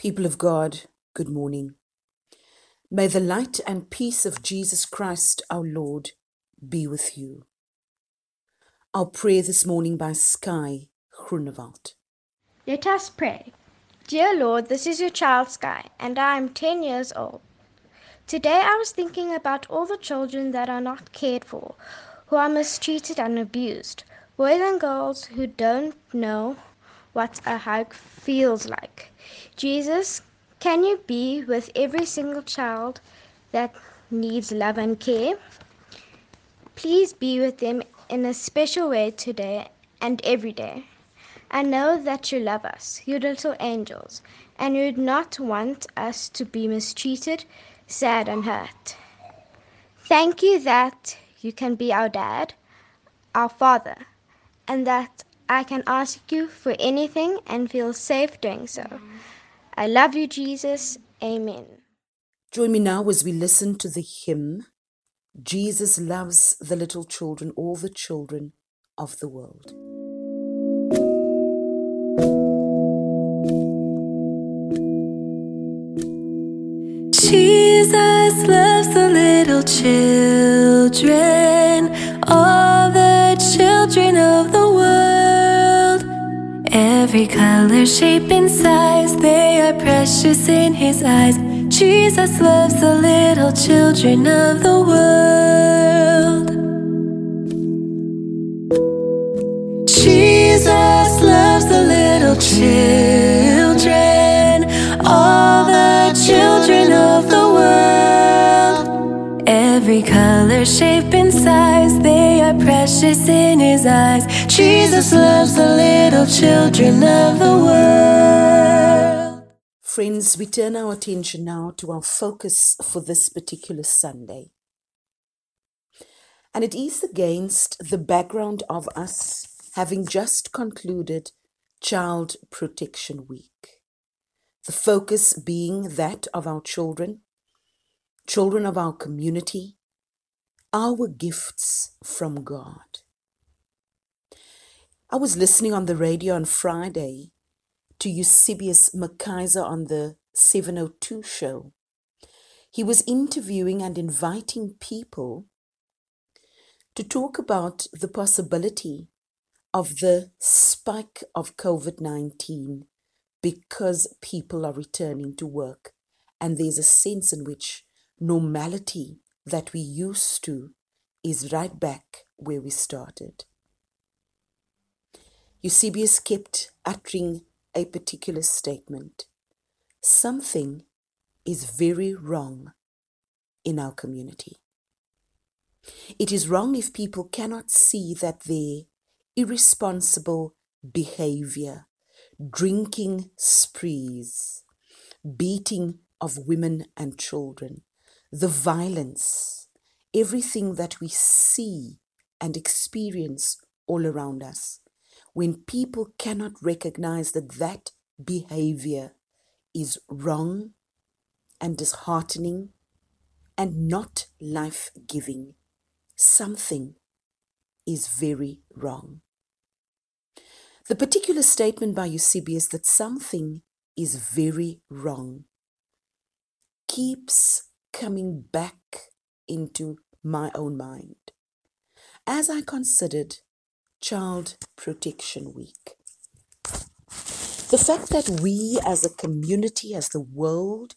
[0.00, 1.74] People of God, good morning.
[2.90, 6.12] May the light and peace of Jesus Christ our Lord
[6.66, 7.44] be with you.
[8.94, 11.92] Our prayer this morning by Skye Groenewald.
[12.66, 13.52] Let us pray.
[14.06, 17.42] Dear Lord, this is your child Skye, and I am 10 years old.
[18.26, 21.74] Today I was thinking about all the children that are not cared for,
[22.28, 24.04] who are mistreated and abused,
[24.38, 26.56] boys and girls who don't know
[27.12, 29.10] what a hug feels like.
[29.56, 30.22] Jesus,
[30.60, 33.00] can you be with every single child
[33.52, 33.74] that
[34.10, 35.36] needs love and care?
[36.76, 39.68] Please be with them in a special way today
[40.00, 40.84] and every day.
[41.50, 44.22] I know that you love us, you little angels,
[44.58, 47.44] and you'd not want us to be mistreated,
[47.86, 48.96] sad, and hurt.
[49.98, 52.54] Thank you that you can be our dad,
[53.34, 53.96] our father,
[54.68, 58.86] and that I can ask you for anything and feel safe doing so.
[59.76, 60.96] I love you, Jesus.
[61.22, 61.66] Amen.
[62.52, 64.66] Join me now as we listen to the hymn
[65.40, 68.52] Jesus loves the little children, all the children
[68.98, 69.72] of the world.
[77.14, 81.00] Jesus loves the little children,
[82.26, 84.59] all the children of the world.
[87.12, 91.36] Every color, shape, and size, they are precious in His eyes.
[91.66, 96.50] Jesus loves the little children of the world.
[99.88, 103.90] Jesus loves the little children,
[105.04, 108.86] all the children of the world.
[109.48, 110.99] Every color, shape,
[112.50, 114.26] are precious in His eyes.
[114.46, 119.42] Jesus loves the little children of the world.
[119.80, 124.50] Friends, we turn our attention now to our focus for this particular Sunday.
[126.52, 131.30] And it is against the background of us having just concluded
[131.80, 133.78] Child Protection Week.
[134.66, 137.20] The focus being that of our children,
[138.26, 139.76] children of our community,
[140.72, 143.00] our gifts from God.
[145.10, 147.32] I was listening on the radio on Friday
[147.98, 151.72] to Eusebius McKaiser on the 702 show.
[152.70, 155.46] He was interviewing and inviting people
[156.94, 159.08] to talk about the possibility
[159.74, 162.86] of the spike of COVID 19
[163.42, 165.94] because people are returning to work
[166.40, 167.84] and there's a sense in which
[168.20, 170.70] normality that we used to
[171.22, 173.44] is right back where we started.
[175.62, 177.42] Eusebius kept uttering
[177.74, 179.26] a particular statement.
[180.00, 180.84] Something
[181.44, 182.72] is very wrong
[183.64, 184.56] in our community.
[186.18, 188.82] It is wrong if people cannot see that their
[189.36, 190.54] irresponsible
[190.92, 191.86] behavior,
[192.50, 194.62] drinking sprees,
[195.36, 197.82] beating of women and children,
[198.32, 199.68] the violence,
[200.14, 201.98] everything that we see
[202.40, 204.80] and experience all around us
[205.32, 207.90] when people cannot recognize that that
[208.22, 209.12] behavior
[209.74, 210.70] is wrong
[211.60, 212.70] and disheartening
[213.56, 215.54] and not life giving,
[216.16, 216.94] something
[217.86, 219.20] is very wrong.
[220.88, 223.62] The particular statement by Eusebius that something
[223.96, 225.44] is very wrong
[226.88, 229.08] keeps coming back
[229.48, 231.16] into my own mind
[232.26, 233.36] as I considered
[234.00, 235.94] Child Protection Week.
[237.70, 240.94] The fact that we as a community, as the world,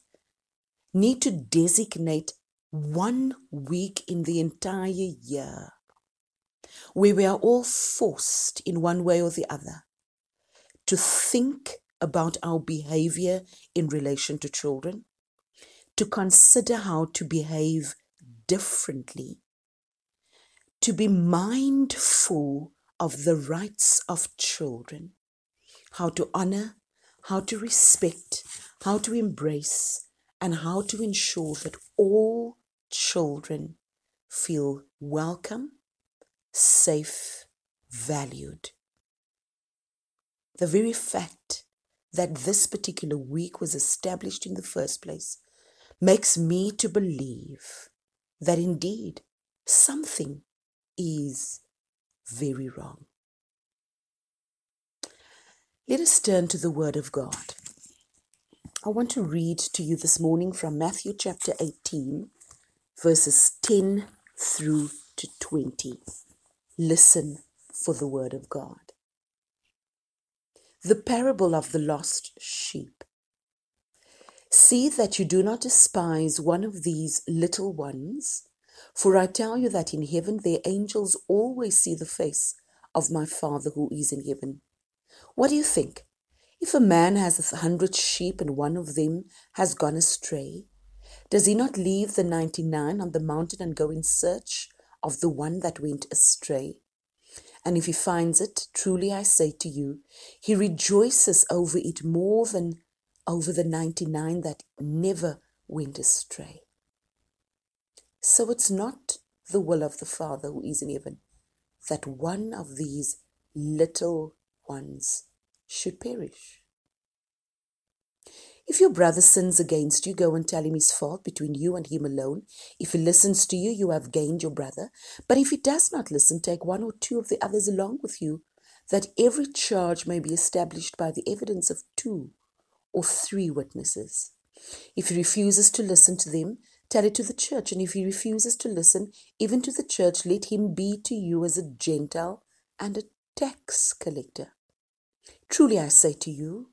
[0.94, 2.34] need to designate
[2.72, 5.74] one week in the entire year
[6.94, 9.84] where we are all forced in one way or the other
[10.88, 13.42] to think about our behavior
[13.76, 15.06] in relation to children,
[15.98, 17.96] to consider how to behave
[18.48, 19.40] differently,
[20.82, 25.12] to be mindful of the rights of children,
[25.94, 26.76] how to honor,
[27.26, 28.44] how to respect,
[28.84, 30.08] how to embrace,
[30.42, 32.58] and how to ensure that all
[32.92, 33.76] children
[34.30, 35.72] feel welcome,
[36.52, 37.46] safe,
[37.90, 38.72] valued.
[40.60, 41.64] The very fact
[42.12, 45.38] that this particular week was established in the first place
[46.04, 47.90] makes me to believe
[48.42, 49.22] that indeed
[49.66, 50.42] something
[50.98, 51.62] is
[52.30, 53.06] very wrong.
[55.88, 57.56] Let us turn to the Word of God.
[58.86, 62.30] I want to read to you this morning from Matthew chapter 18,
[63.02, 64.06] verses 10
[64.38, 66.00] through to 20.
[66.78, 67.40] Listen
[67.74, 68.94] for the word of God.
[70.84, 72.93] The parable of the lost sheep.
[74.56, 78.44] See that you do not despise one of these little ones,
[78.94, 82.54] for I tell you that in heaven their angels always see the face
[82.94, 84.62] of my Father who is in heaven.
[85.34, 86.06] What do you think?
[86.62, 90.66] If a man has a hundred sheep and one of them has gone astray,
[91.32, 94.70] does he not leave the ninety nine on the mountain and go in search
[95.02, 96.76] of the one that went astray?
[97.66, 100.02] And if he finds it, truly I say to you,
[100.40, 102.83] he rejoices over it more than
[103.28, 106.62] over the 99 that never went astray.
[108.22, 109.18] So it's not
[109.52, 111.18] the will of the Father who is in heaven
[111.90, 113.18] that one of these
[113.56, 114.36] little
[114.68, 115.26] ones
[115.68, 116.62] should perish.
[118.66, 121.86] If your brother sins against you, go and tell him his fault between you and
[121.86, 122.44] him alone.
[122.80, 124.90] If he listens to you, you have gained your brother.
[125.28, 128.22] But if he does not listen, take one or two of the others along with
[128.22, 128.44] you,
[128.90, 132.32] that every charge may be established by the evidence of two
[132.94, 134.32] or three witnesses.
[134.96, 136.60] If he refuses to listen to them,
[136.90, 137.72] tell it to the church.
[137.72, 141.44] And if he refuses to listen, even to the church, let him be to you
[141.44, 142.44] as a Gentile
[142.80, 143.04] and a
[143.36, 144.54] tax collector.
[145.50, 146.70] Truly I say to you,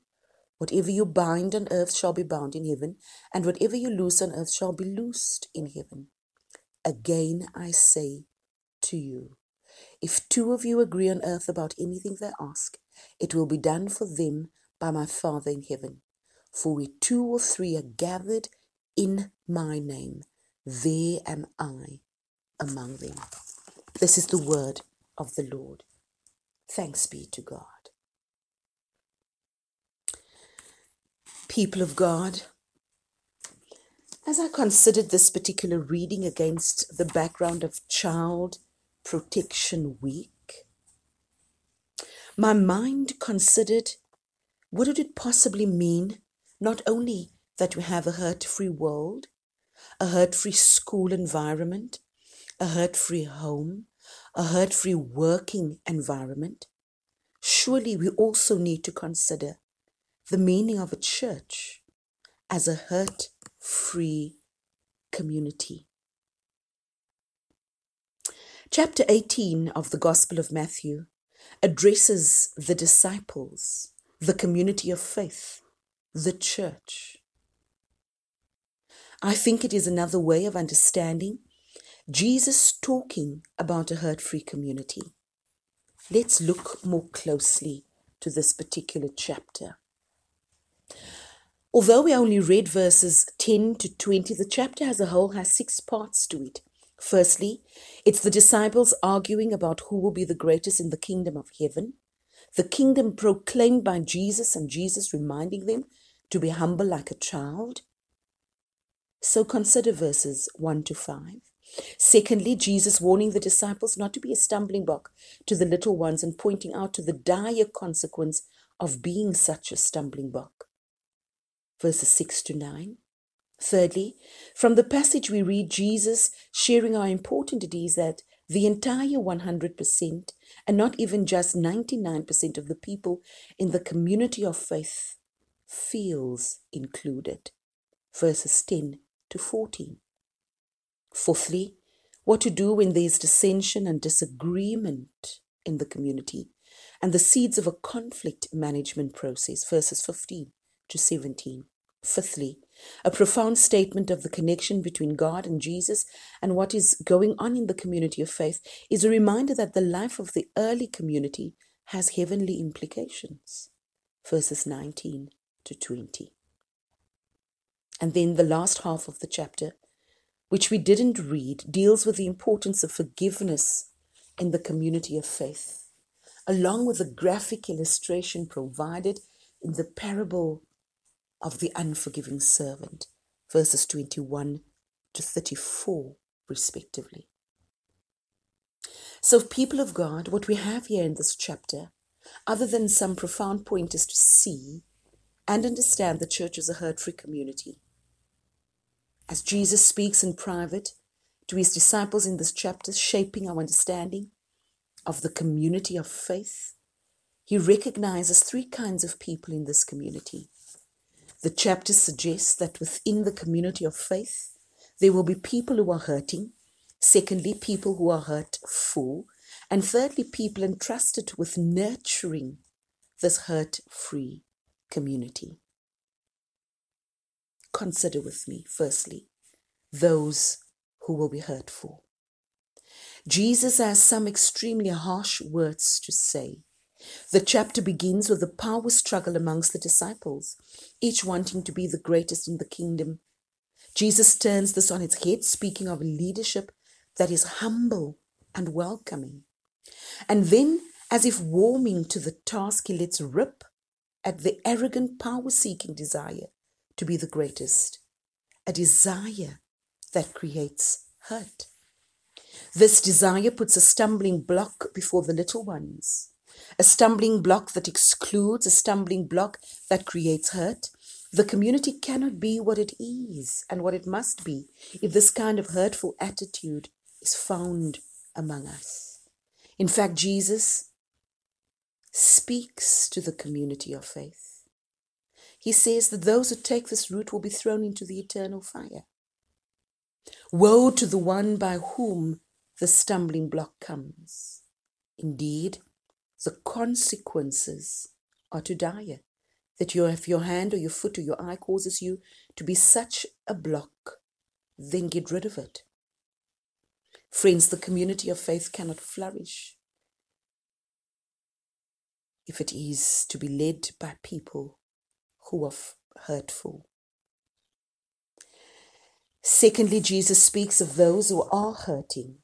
[0.61, 2.97] Whatever you bind on earth shall be bound in heaven,
[3.33, 6.09] and whatever you loose on earth shall be loosed in heaven.
[6.85, 8.25] Again I say
[8.83, 9.37] to you,
[10.03, 12.77] if two of you agree on earth about anything they ask,
[13.19, 16.01] it will be done for them by my Father in heaven.
[16.51, 18.49] For where two or three are gathered
[18.95, 20.23] in my name,
[20.65, 22.01] there am I
[22.59, 23.15] among them.
[23.99, 24.81] This is the word
[25.17, 25.83] of the Lord.
[26.69, 27.65] Thanks be to God.
[31.51, 32.43] people of God,
[34.25, 38.59] as I considered this particular reading against the background of Child
[39.03, 40.63] Protection Week,
[42.37, 43.91] my mind considered
[44.69, 46.19] what did it possibly mean
[46.61, 49.27] not only that we have a hurt free world,
[49.99, 51.99] a hurt free school environment,
[52.59, 53.85] a hurt free home,
[54.35, 56.67] a hurt free working environment,
[57.41, 59.55] surely we also need to consider
[60.29, 61.81] the meaning of a church
[62.49, 63.29] as a hurt
[63.59, 64.35] free
[65.11, 65.87] community.
[68.69, 71.07] Chapter 18 of the Gospel of Matthew
[71.63, 75.61] addresses the disciples, the community of faith,
[76.13, 77.17] the church.
[79.21, 81.39] I think it is another way of understanding
[82.09, 85.01] Jesus talking about a hurt free community.
[86.09, 87.85] Let's look more closely
[88.19, 89.77] to this particular chapter.
[91.73, 95.79] Although we only read verses 10 to 20, the chapter as a whole has six
[95.79, 96.59] parts to it.
[96.99, 97.61] Firstly,
[98.03, 101.93] it's the disciples arguing about who will be the greatest in the kingdom of heaven,
[102.57, 105.85] the kingdom proclaimed by Jesus, and Jesus reminding them
[106.31, 107.81] to be humble like a child.
[109.21, 111.17] So consider verses 1 to 5.
[111.97, 115.11] Secondly, Jesus warning the disciples not to be a stumbling block
[115.45, 118.41] to the little ones and pointing out to the dire consequence
[118.79, 120.65] of being such a stumbling block
[121.81, 122.97] verses 6 to 9.
[123.59, 124.15] Thirdly,
[124.55, 130.29] from the passage we read Jesus sharing how important it is that the entire 100%
[130.67, 133.21] and not even just 99% of the people
[133.57, 135.15] in the community of faith
[135.71, 137.51] feels included.
[138.19, 138.99] Verses 10
[139.29, 139.97] to 14.
[141.13, 141.75] Fourthly,
[142.25, 146.49] what to do when there is dissension and disagreement in the community
[147.01, 149.67] and the seeds of a conflict management process.
[149.67, 150.51] Verses 15
[150.89, 151.65] to 17.
[152.03, 152.57] Fifthly,
[153.05, 156.03] a profound statement of the connection between God and Jesus
[156.41, 158.59] and what is going on in the community of faith
[158.89, 161.53] is a reminder that the life of the early community
[161.85, 163.69] has heavenly implications.
[164.27, 165.29] Verses 19
[165.65, 166.31] to 20.
[167.99, 169.73] And then the last half of the chapter,
[170.49, 173.91] which we didn't read, deals with the importance of forgiveness
[174.39, 175.85] in the community of faith,
[176.47, 179.19] along with a graphic illustration provided
[179.61, 180.63] in the parable
[181.41, 183.07] of the unforgiving servant,
[183.51, 184.61] verses 21
[185.13, 186.15] to 34,
[186.47, 187.27] respectively.
[189.21, 191.91] So, people of God, what we have here in this chapter,
[192.47, 194.81] other than some profound pointers to see
[195.51, 197.75] and understand the church as a hurt free community,
[199.27, 200.93] as Jesus speaks in private
[201.47, 204.31] to his disciples in this chapter, shaping our understanding
[205.05, 206.75] of the community of faith,
[207.43, 210.47] he recognizes three kinds of people in this community.
[211.43, 214.55] The chapter suggests that within the community of faith,
[215.01, 216.51] there will be people who are hurting,
[217.01, 219.25] secondly, people who are hurtful,
[219.69, 222.59] and thirdly, people entrusted with nurturing
[223.19, 224.43] this hurt free
[224.91, 225.57] community.
[227.73, 229.27] Consider with me, firstly,
[229.91, 230.57] those
[231.01, 232.03] who will be hurtful.
[233.27, 236.59] Jesus has some extremely harsh words to say.
[237.31, 240.57] The chapter begins with a power struggle amongst the disciples,
[241.01, 243.19] each wanting to be the greatest in the kingdom.
[243.95, 246.71] Jesus turns this on its head, speaking of leadership
[247.17, 248.17] that is humble
[248.53, 249.43] and welcoming.
[250.29, 253.63] And then, as if warming to the task, he lets rip
[254.23, 256.47] at the arrogant, power seeking desire
[256.97, 257.99] to be the greatest,
[258.67, 259.59] a desire
[260.13, 261.65] that creates hurt.
[262.75, 266.29] This desire puts a stumbling block before the little ones,
[266.77, 269.57] a stumbling block that excludes, a stumbling block
[269.89, 270.89] that creates hurt.
[271.33, 274.65] The community cannot be what it is and what it must be
[275.01, 276.89] if this kind of hurtful attitude
[277.21, 277.99] is found
[278.35, 279.19] among us.
[279.79, 280.90] In fact, Jesus
[282.11, 284.63] speaks to the community of faith.
[285.57, 289.05] He says that those who take this route will be thrown into the eternal fire.
[290.51, 292.41] Woe to the one by whom
[292.79, 294.61] the stumbling block comes.
[295.17, 295.77] Indeed,
[296.43, 298.09] the consequences
[298.51, 299.21] are to dire.
[299.79, 302.19] That you have your hand or your foot or your eye causes you
[302.55, 304.19] to be such a block,
[304.77, 305.83] then get rid of it.
[307.31, 309.77] Friends, the community of faith cannot flourish
[312.51, 314.77] if it is to be led by people
[315.49, 315.71] who are
[316.27, 316.85] hurtful.
[319.41, 322.39] Secondly, Jesus speaks of those who are hurting.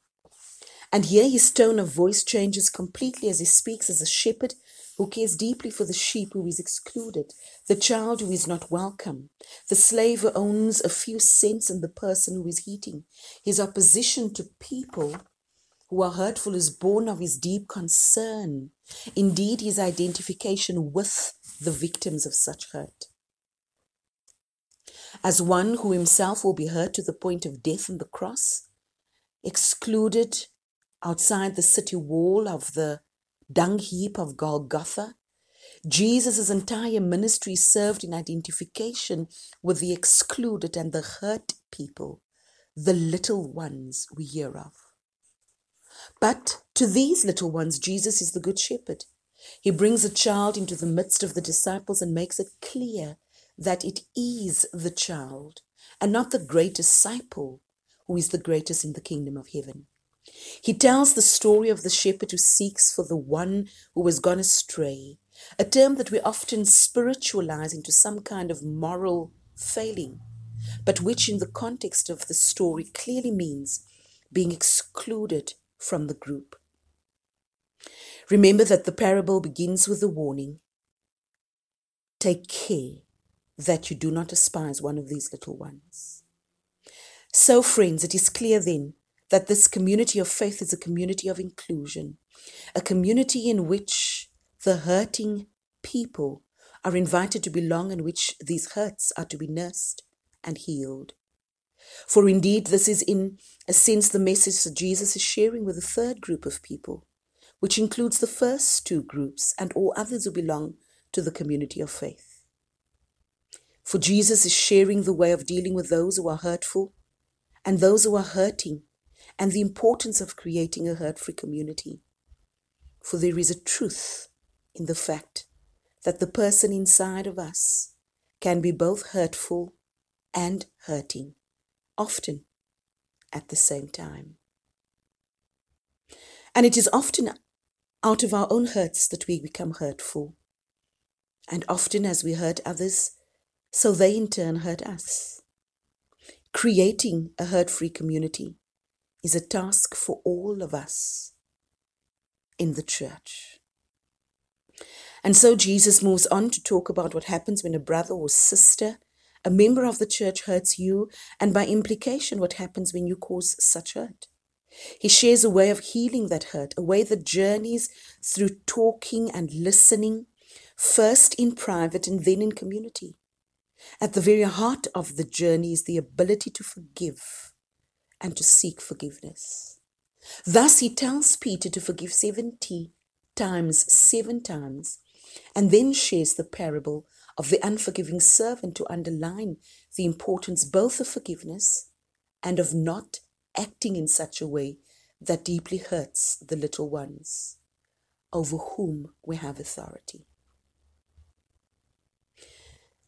[0.94, 4.54] And here his tone of voice changes completely as he speaks as a shepherd
[4.98, 7.34] who cares deeply for the sheep who is excluded,
[7.68, 9.30] the child who is not welcome,
[9.68, 13.04] the slave who owns a few cents and the person who is eating.
[13.44, 15.18] His opposition to people
[15.90, 18.72] who are hurtful is born of his deep concern,
[19.16, 23.06] indeed, his identification with the victims of such hurt.
[25.24, 28.68] As one who himself will be hurt to the point of death on the cross,
[29.44, 30.48] excluded
[31.04, 33.02] outside the city wall of the
[33.52, 35.16] dung heap of Golgotha,
[35.88, 39.28] Jesus' entire ministry served in identification
[39.62, 42.22] with the excluded and the hurt people,
[42.76, 44.74] the little ones we hear of.
[46.20, 49.06] But to these little ones, Jesus is the Good Shepherd.
[49.62, 53.18] He brings a child into the midst of the disciples and makes it clear
[53.58, 55.62] that it is the child
[56.00, 57.62] and not the great disciple
[58.08, 59.88] who is the greatest in the kingdom of heaven.
[60.62, 64.40] He tells the story of the shepherd who seeks for the one who has gone
[64.40, 65.18] astray,
[65.58, 70.20] a term that we often spiritualize into some kind of moral failing,
[70.84, 73.86] but which in the context of the story clearly means
[74.32, 76.56] being excluded from the group.
[78.30, 80.60] Remember that the parable begins with a warning
[82.20, 83.02] Take care
[83.58, 86.24] that you do not despise one of these little ones.
[87.32, 88.94] So, friends, it is clear then
[89.30, 92.18] that this community of faith is a community of inclusion,
[92.76, 94.30] a community in which
[94.64, 95.48] the hurting
[95.84, 96.44] people
[96.84, 100.04] are invited to belong, in which these hurts are to be nursed
[100.44, 101.14] and healed.
[102.08, 105.82] For indeed, this is in a sense the message that Jesus is sharing with a
[105.82, 107.06] third group of people,
[107.60, 110.76] which includes the first two groups and all others who belong
[111.12, 112.44] to the community of faith.
[113.84, 116.94] For Jesus is sharing the way of dealing with those who are hurtful
[117.64, 118.84] and those who are hurting
[119.40, 122.02] and the importance of creating a hurt free community.
[123.04, 124.28] For there is a truth
[124.76, 125.46] in the fact
[126.04, 127.94] that the person inside of us
[128.40, 129.74] can be both hurtful
[130.34, 131.36] and hurting,
[131.98, 132.46] often
[133.34, 134.36] at the same time.
[136.56, 137.32] And it is often
[138.04, 140.36] out of our own hurts that we become hurtful.
[141.50, 143.12] And often as we hurt others,
[143.72, 145.42] so they in turn hurt us.
[146.54, 148.56] Creating a hurt free community
[149.24, 151.34] is a task for all of us
[152.58, 153.60] in the church.
[155.24, 158.98] And so Jesus moves on to talk about what happens when a brother or sister,
[159.48, 163.56] a member of the church, hurts you, and by implication, what happens when you cause
[163.64, 164.28] such hurt.
[165.00, 167.90] He shares a way of healing that hurt, a way that journeys
[168.22, 170.26] through talking and listening,
[170.76, 173.16] first in private and then in community.
[174.02, 177.54] At the very heart of the journey is the ability to forgive
[178.20, 179.80] and to seek forgiveness.
[180.46, 182.92] Thus, he tells Peter to forgive 70
[183.36, 185.00] times, seven times,
[185.56, 187.08] and then shares the parable
[187.38, 189.58] of the unforgiving servant to underline
[189.96, 191.90] the importance both of forgiveness
[192.42, 193.20] and of not
[193.58, 194.78] acting in such a way
[195.22, 197.58] that deeply hurts the little ones
[198.34, 200.26] over whom we have authority.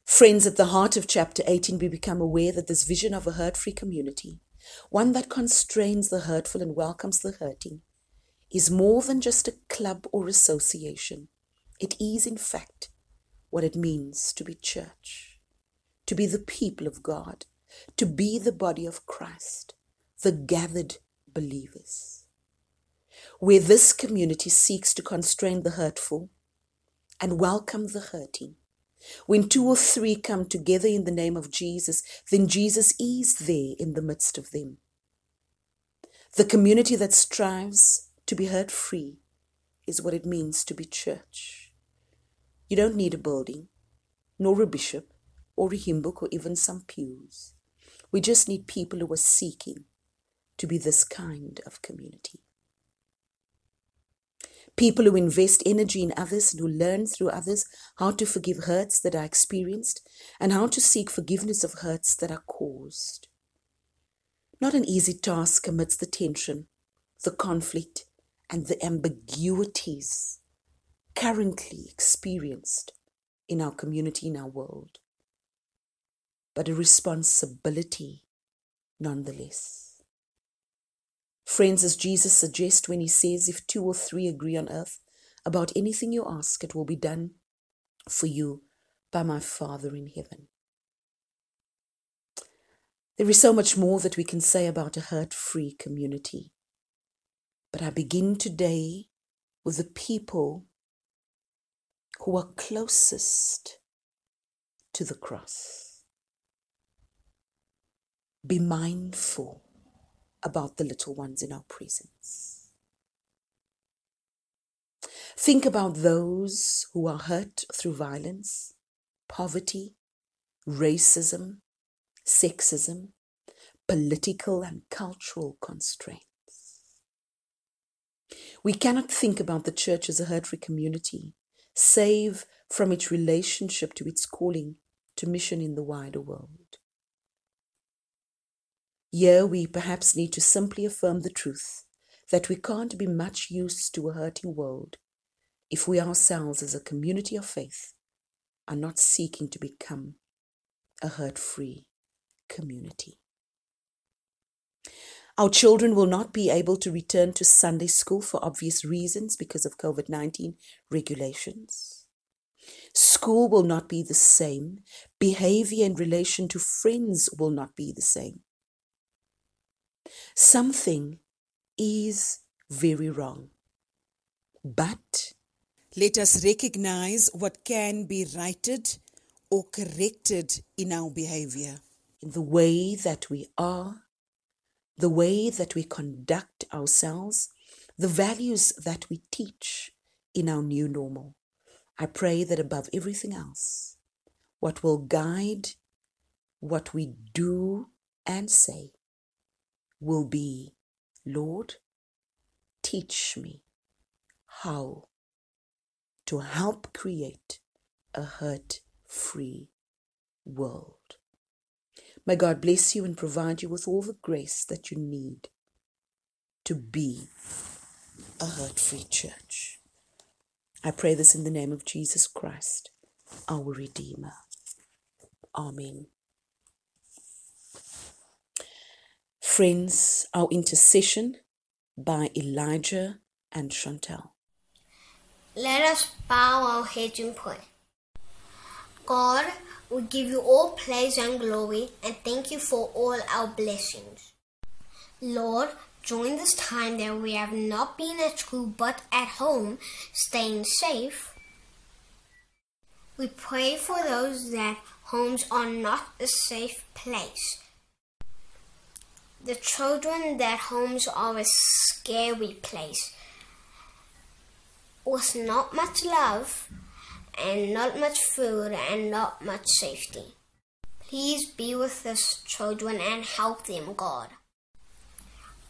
[0.06, 3.34] Friends, at the heart of chapter 18, we become aware that this vision of a
[3.34, 4.40] hurt free community,
[4.90, 7.82] one that constrains the hurtful and welcomes the hurting,
[8.52, 11.28] is more than just a club or association.
[11.80, 12.90] It is, in fact,
[13.50, 15.40] what it means to be church,
[16.06, 17.46] to be the people of God,
[17.98, 19.74] to be the body of Christ,
[20.22, 20.98] the gathered
[21.34, 22.26] believers.
[23.40, 26.30] Where this community seeks to constrain the hurtful
[27.20, 28.56] and welcome the hurting.
[29.26, 33.76] When two or three come together in the name of Jesus, then Jesus is there
[33.80, 34.78] in the midst of them.
[36.36, 39.18] The community that strives to be hurt free
[39.88, 41.69] is what it means to be church.
[42.70, 43.68] You don't need a building,
[44.38, 45.12] nor a bishop,
[45.56, 47.54] or a hymn book, or even some pews.
[48.12, 49.86] We just need people who are seeking
[50.58, 52.42] to be this kind of community.
[54.76, 57.66] People who invest energy in others and who learn through others
[57.98, 60.08] how to forgive hurts that are experienced
[60.40, 63.28] and how to seek forgiveness of hurts that are caused.
[64.62, 66.68] Not an easy task amidst the tension,
[67.24, 68.06] the conflict,
[68.50, 70.39] and the ambiguities
[71.16, 72.94] currently experienced
[73.48, 75.00] in our community, in our world,
[76.56, 78.24] but a responsibility
[79.00, 80.04] nonetheless.
[81.46, 85.00] Friends, as Jesus suggests when he says, If two or three agree on earth
[85.46, 87.32] about anything you ask, it will be done
[88.08, 88.64] for you
[89.12, 90.48] by my Father in heaven.
[93.18, 96.54] There is so much more that we can say about a hurt free community.
[97.74, 99.08] But I begin today
[99.66, 100.66] with the people
[102.22, 103.80] who are closest
[104.94, 106.04] to the cross.
[108.46, 109.64] Be mindful
[110.44, 112.70] about the little ones in our presence.
[115.38, 118.74] Think about those who are hurt through violence,
[119.28, 119.96] poverty,
[120.68, 121.60] racism,
[122.26, 123.10] sexism,
[123.88, 126.24] political and cultural constraints.
[128.64, 131.34] We cannot think about the church as a hurt free community,
[131.80, 134.76] save from its relationship to its calling
[135.16, 136.78] to mission in the wider world.
[139.12, 141.86] Here we perhaps need to simply affirm the truth
[142.32, 144.98] that we can't be much use to a hurting world
[145.72, 147.94] if we ourselves, as a community of faith,
[148.68, 150.16] are not seeking to become
[151.02, 151.86] a hurt free
[152.50, 153.20] community.
[155.40, 159.66] Our children will not be able to return to Sunday school for obvious reasons because
[159.66, 160.56] of COVID 19
[160.92, 162.08] regulations.
[162.94, 164.80] School will not be the same.
[165.18, 168.42] Behavior in relation to friends will not be the same.
[170.36, 171.20] Something
[171.78, 173.52] is very wrong.
[174.66, 175.36] But
[175.96, 178.98] let us recognize what can be righted
[179.50, 181.80] or corrected in our behavior,
[182.22, 184.02] in the way that we are
[185.00, 187.50] the way that we conduct ourselves,
[187.98, 189.94] the values that we teach
[190.34, 191.36] in our new normal.
[191.98, 193.96] I pray that above everything else,
[194.60, 195.70] what will guide
[196.60, 197.88] what we do
[198.26, 198.92] and say
[200.02, 200.74] will be,
[201.26, 201.76] Lord,
[202.82, 203.62] teach me
[204.64, 205.08] how
[206.26, 207.60] to help create
[208.14, 209.70] a hurt free
[210.44, 211.19] world.
[212.30, 215.50] May God bless you and provide you with all the grace that you need
[216.64, 217.30] to be
[218.40, 219.80] a hurt free church.
[220.84, 222.92] I pray this in the name of Jesus Christ,
[223.48, 224.34] our Redeemer.
[225.56, 226.06] Amen.
[229.42, 231.38] Friends, our intercession
[231.98, 233.18] by Elijah
[233.52, 234.36] and Chantelle.
[235.56, 237.58] Let us bow our heads and pray.
[239.08, 239.52] God,
[239.90, 244.34] we give you all praise and glory and thank you for all our blessings.
[245.22, 245.70] Lord,
[246.06, 249.80] during this time that we have not been at school but at home,
[250.14, 251.34] staying safe,
[253.18, 257.60] we pray for those that homes are not a safe place.
[259.44, 263.14] The children that homes are a scary place.
[265.04, 266.70] With not much love,
[267.44, 270.36] and not much food and not much safety.
[271.00, 274.30] Please be with us, children, and help them, God.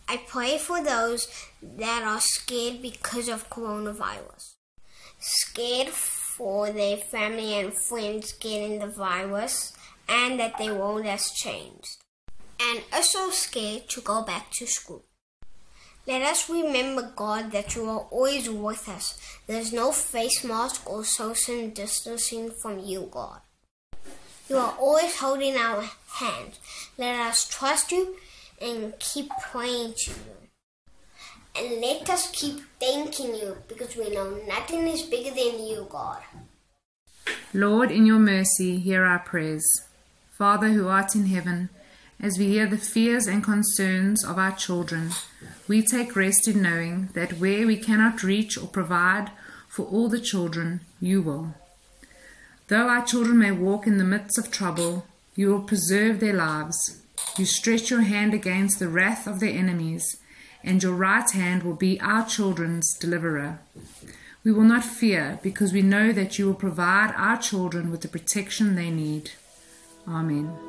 [0.08, 1.28] I pray for those
[1.62, 4.56] that are scared because of coronavirus.
[5.20, 9.74] Scared for their family and friends getting the virus
[10.08, 11.98] and that their world has changed
[12.60, 15.06] and are so scared to go back to school.
[16.10, 19.16] Let us remember, God, that you are always with us.
[19.46, 23.42] There's no face mask or social distancing from you, God.
[24.50, 26.60] You are always holding our hands.
[26.98, 28.16] Let us trust you
[28.60, 30.50] and keep praying to you.
[31.56, 36.24] And let us keep thanking you because we know nothing is bigger than you, God.
[37.54, 39.84] Lord, in your mercy, hear our prayers.
[40.32, 41.70] Father who art in heaven,
[42.22, 45.12] as we hear the fears and concerns of our children,
[45.68, 49.32] we take rest in knowing that where we cannot reach or provide
[49.68, 51.54] for all the children, you will.
[52.68, 55.06] Though our children may walk in the midst of trouble,
[55.36, 57.02] you will preserve their lives.
[57.38, 60.18] You stretch your hand against the wrath of their enemies,
[60.64, 63.60] and your right hand will be our children's deliverer.
[64.44, 68.08] We will not fear because we know that you will provide our children with the
[68.08, 69.32] protection they need.
[70.08, 70.69] Amen.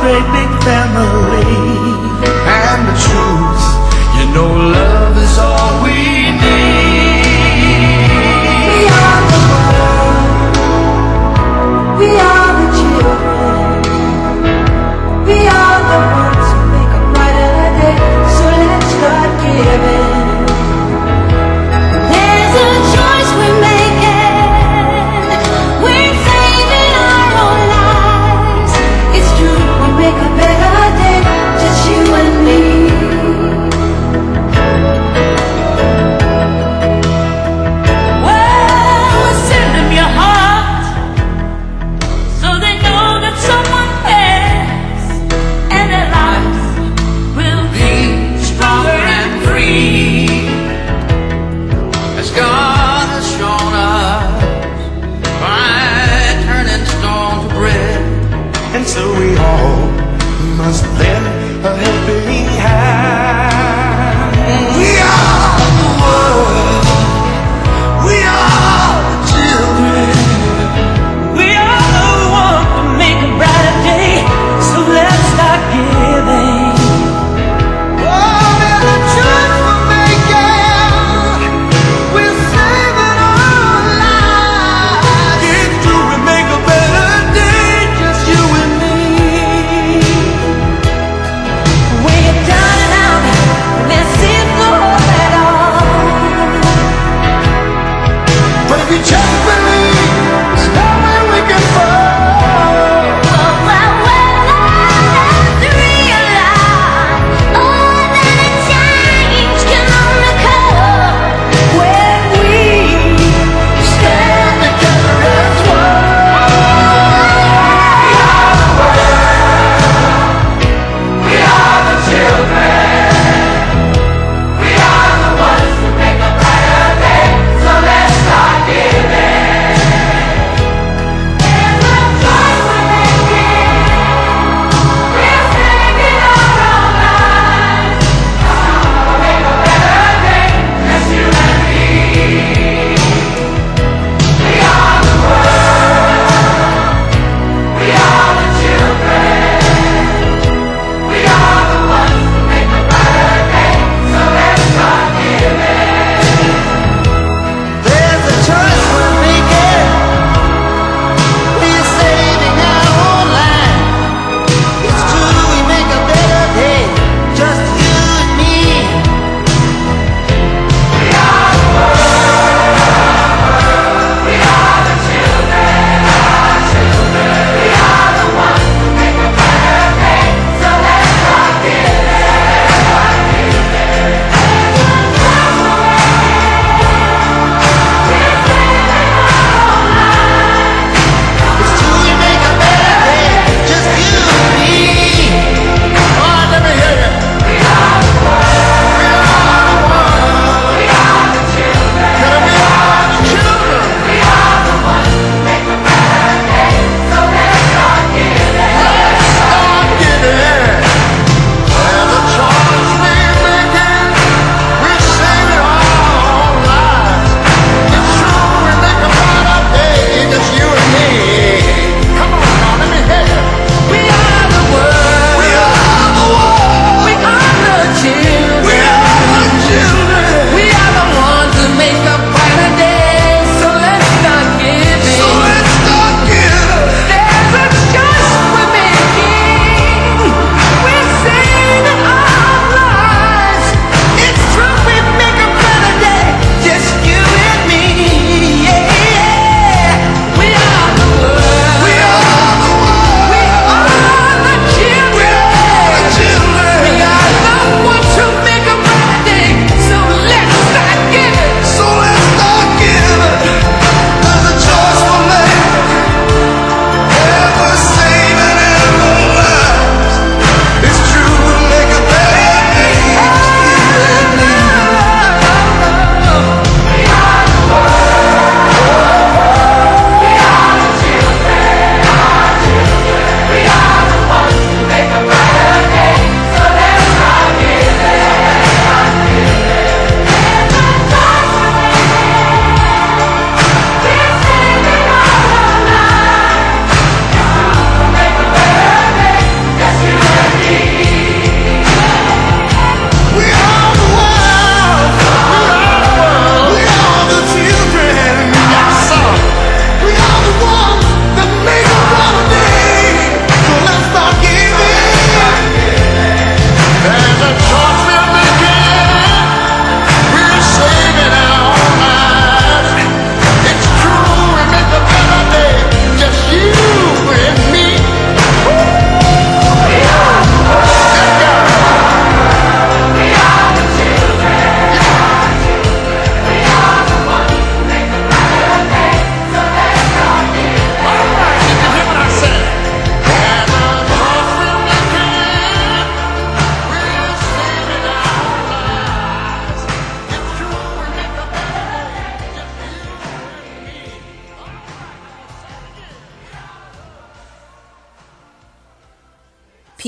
[0.00, 1.39] Great big family,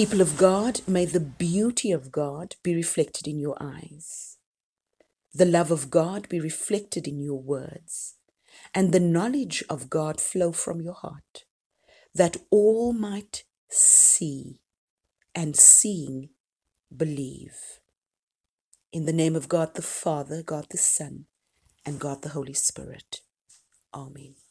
[0.02, 4.36] People of God, may the beauty of God be reflected in your eyes,
[5.32, 8.16] the love of God be reflected in your words,
[8.74, 11.44] and the knowledge of God flow from your heart,
[12.12, 14.58] that all might see,
[15.36, 16.30] and seeing
[16.96, 17.54] believe.
[18.92, 21.26] In the name of God the Father, God the Son,
[21.86, 23.20] and God the Holy Spirit.
[23.94, 24.41] Amen.